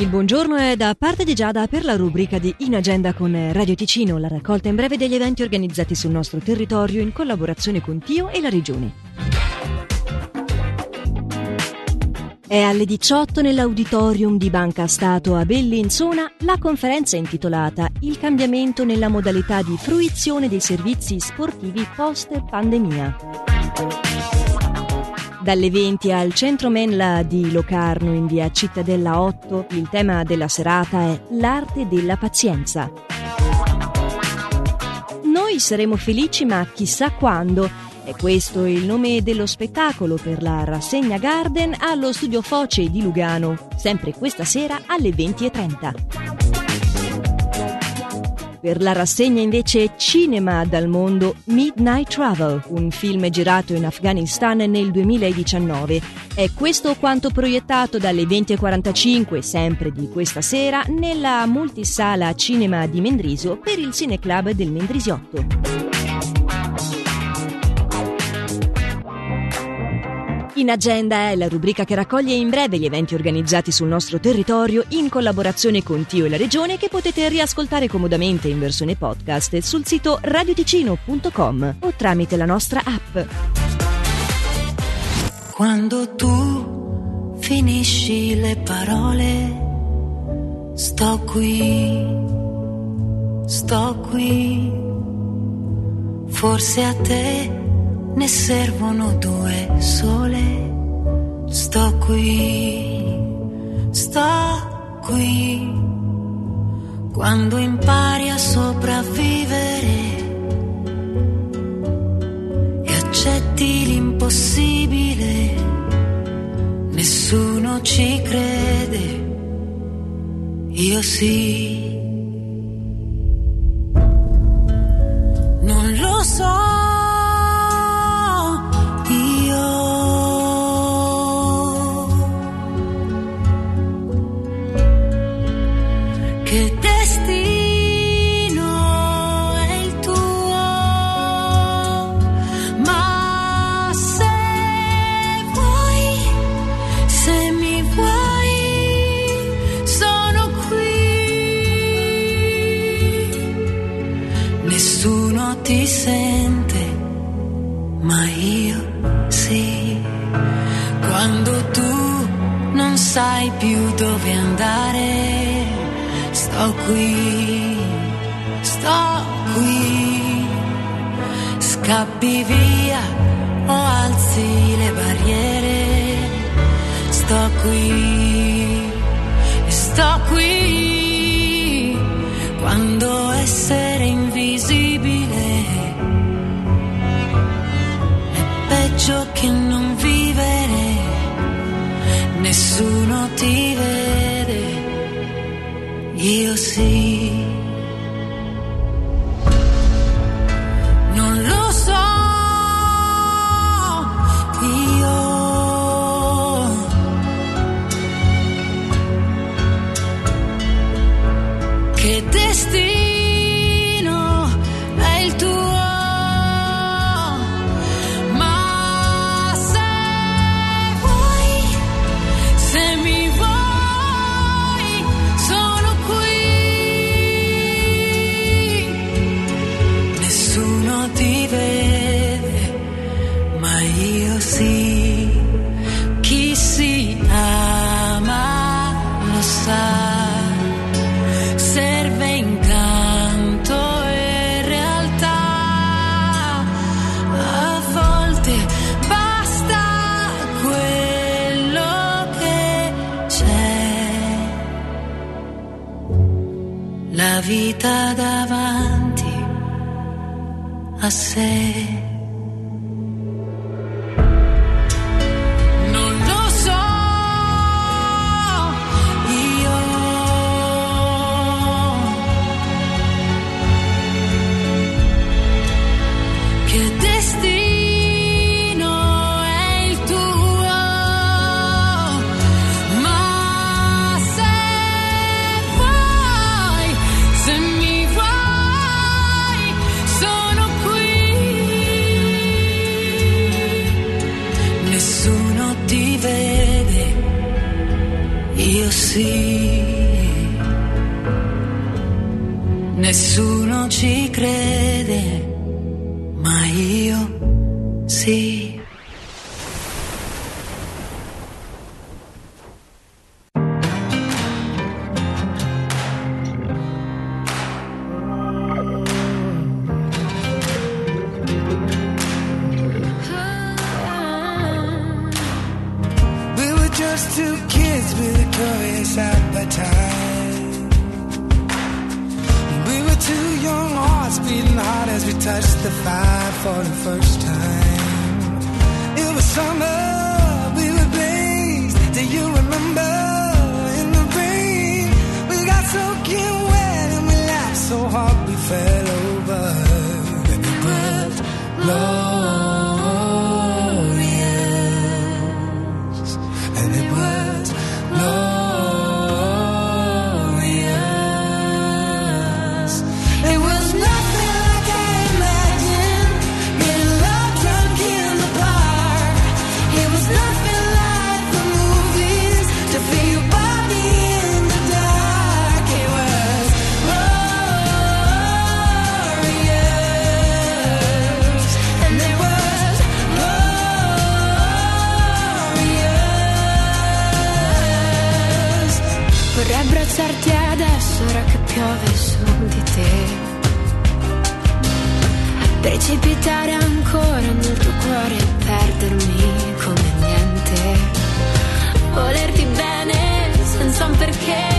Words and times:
Il 0.00 0.08
buongiorno 0.08 0.56
è 0.56 0.76
da 0.76 0.94
parte 0.98 1.24
di 1.24 1.34
Giada 1.34 1.66
per 1.66 1.84
la 1.84 1.94
rubrica 1.94 2.38
di 2.38 2.54
In 2.60 2.74
Agenda 2.74 3.12
con 3.12 3.52
Radio 3.52 3.74
Ticino, 3.74 4.16
la 4.16 4.28
raccolta 4.28 4.68
in 4.68 4.74
breve 4.74 4.96
degli 4.96 5.14
eventi 5.14 5.42
organizzati 5.42 5.94
sul 5.94 6.10
nostro 6.10 6.38
territorio 6.38 7.02
in 7.02 7.12
collaborazione 7.12 7.82
con 7.82 7.98
Tio 7.98 8.30
e 8.30 8.40
la 8.40 8.48
Regione. 8.48 8.94
È 12.48 12.58
alle 12.62 12.86
18 12.86 13.42
nell'auditorium 13.42 14.38
di 14.38 14.48
Banca 14.48 14.86
Stato 14.86 15.34
a 15.34 15.44
Bellinzona 15.44 16.32
la 16.38 16.56
conferenza 16.58 17.18
intitolata 17.18 17.86
Il 18.00 18.18
cambiamento 18.18 18.86
nella 18.86 19.08
modalità 19.08 19.60
di 19.60 19.76
fruizione 19.76 20.48
dei 20.48 20.60
servizi 20.60 21.20
sportivi 21.20 21.86
post 21.94 22.42
pandemia. 22.48 24.09
Dalle 25.42 25.70
20 25.70 26.12
al 26.12 26.34
centro 26.34 26.68
Menla 26.68 27.22
di 27.22 27.50
Locarno 27.50 28.12
in 28.12 28.26
via 28.26 28.50
Cittadella 28.50 29.22
8 29.22 29.68
il 29.70 29.88
tema 29.88 30.22
della 30.22 30.48
serata 30.48 31.00
è 31.12 31.22
l'arte 31.30 31.88
della 31.88 32.16
pazienza. 32.16 32.92
Noi 35.24 35.58
saremo 35.58 35.96
felici 35.96 36.44
ma 36.44 36.66
chissà 36.72 37.10
quando. 37.12 37.88
E 38.04 38.14
questo 38.18 38.64
è 38.64 38.68
il 38.68 38.84
nome 38.84 39.22
dello 39.22 39.46
spettacolo 39.46 40.16
per 40.16 40.42
la 40.42 40.64
rassegna 40.64 41.16
Garden 41.16 41.74
allo 41.78 42.12
studio 42.12 42.42
Foce 42.42 42.90
di 42.90 43.00
Lugano, 43.00 43.68
sempre 43.76 44.12
questa 44.12 44.44
sera 44.44 44.80
alle 44.86 45.10
20.30. 45.10 46.29
Per 48.60 48.82
la 48.82 48.92
rassegna 48.92 49.40
invece 49.40 49.92
Cinema 49.96 50.66
dal 50.66 50.86
mondo 50.86 51.36
Midnight 51.44 52.10
Travel, 52.10 52.62
un 52.66 52.90
film 52.90 53.26
girato 53.30 53.72
in 53.72 53.86
Afghanistan 53.86 54.58
nel 54.58 54.90
2019. 54.90 56.02
È 56.34 56.50
questo 56.52 56.94
quanto 56.96 57.30
proiettato 57.30 57.96
dalle 57.96 58.24
20.45, 58.24 59.38
sempre 59.38 59.90
di 59.90 60.10
questa 60.10 60.42
sera, 60.42 60.82
nella 60.88 61.46
multisala 61.46 62.34
Cinema 62.34 62.86
di 62.86 63.00
Mendrisio 63.00 63.56
per 63.56 63.78
il 63.78 63.92
Cineclub 63.92 64.50
del 64.50 64.70
Mendrisiotto. 64.70 65.79
In 70.60 70.68
Agenda 70.68 71.30
è 71.30 71.36
la 71.36 71.48
rubrica 71.48 71.84
che 71.86 71.94
raccoglie 71.94 72.34
in 72.34 72.50
breve 72.50 72.76
gli 72.78 72.84
eventi 72.84 73.14
organizzati 73.14 73.72
sul 73.72 73.88
nostro 73.88 74.20
territorio 74.20 74.84
in 74.88 75.08
collaborazione 75.08 75.82
con 75.82 76.04
Tio 76.04 76.26
e 76.26 76.28
la 76.28 76.36
Regione 76.36 76.76
che 76.76 76.90
potete 76.90 77.30
riascoltare 77.30 77.88
comodamente 77.88 78.48
in 78.48 78.58
versione 78.58 78.94
podcast 78.94 79.56
sul 79.60 79.86
sito 79.86 80.18
radioticino.com 80.20 81.76
o 81.80 81.92
tramite 81.96 82.36
la 82.36 82.44
nostra 82.44 82.82
app. 82.84 83.26
Quando 85.52 86.14
tu 86.14 87.38
finisci 87.40 88.38
le 88.38 88.56
parole, 88.62 89.62
sto 90.74 91.20
qui, 91.20 92.06
sto 93.46 94.06
qui, 94.10 94.72
forse 96.28 96.84
a 96.84 96.94
te 96.96 97.59
ne 98.14 98.28
servono 98.28 99.12
due 99.18 99.68
sole. 99.78 100.68
Sto 101.48 101.96
qui, 101.98 103.18
sto 103.90 105.00
qui, 105.02 105.68
quando 107.12 107.58
impari 107.58 108.30
a 108.30 108.38
sopravvivere 108.38 109.98
e 112.84 112.94
accetti 112.94 113.86
l'impossibile, 113.86 115.54
nessuno 116.92 117.80
ci 117.82 118.22
crede, 118.22 119.34
io 120.68 121.02
sì. 121.02 121.88
Non 125.62 125.96
lo 125.98 126.22
so. 126.22 126.79
Sai 163.12 163.50
più 163.58 163.92
dove 163.94 164.32
andare. 164.32 165.08
Sto 166.30 166.72
qui, 166.86 167.76
sto 168.60 169.02
qui, 169.54 170.46
scappi 171.58 172.44
via 172.44 173.02
o 173.66 173.72
alzi 173.72 174.76
le 174.82 174.90
barriere, 174.92 175.78
sto 177.08 177.50
qui, 177.62 178.92
sto 179.66 180.20
qui, 180.28 181.98
quando 182.60 183.30
essere 183.32 183.89
io 196.22 196.54
sì. 196.54 196.99
La 257.40 257.46
vita 257.46 258.12
davanti 258.12 259.34
a 261.00 261.08
sé. 261.08 262.09
così. 298.90 299.82
Nessuno 302.96 303.88
ci 303.88 304.28
crede 304.30 305.22
mai. 306.34 306.99
Just 327.00 327.34
two 327.34 327.56
kids 327.68 328.08
with 328.20 328.46
a 328.46 328.48
curious 328.58 329.16
appetite. 329.16 330.92
We 332.88 332.96
were 333.06 333.20
two 333.30 333.48
young 333.68 333.90
hearts 334.02 334.38
beating 334.40 334.80
hard 334.84 335.08
as 335.08 335.24
we 335.24 335.32
touched 335.48 335.78
the 335.86 335.92
fire 336.04 336.52
for 336.62 336.78
the 336.88 336.96
first 337.06 337.40
time. 337.40 339.18
It 339.22 339.34
was 339.34 339.46
summer, 339.58 339.99
Vorrei 389.70 389.86
abbracciarti 389.86 390.50
adesso 390.50 391.22
ora 391.28 391.44
che 391.44 391.58
piove 391.72 392.16
su 392.16 392.38
di 392.66 392.82
te. 392.82 393.10
Precipitare 395.80 396.72
ancora 396.72 397.38
nel 397.38 397.78
tuo 397.78 397.92
cuore 398.04 398.36
e 398.36 398.44
perdermi 398.64 399.74
come 399.84 400.12
niente. 400.18 400.98
Volerti 402.14 402.64
bene 402.64 403.52
senza 403.62 404.06
un 404.06 404.16
perché. 404.16 404.69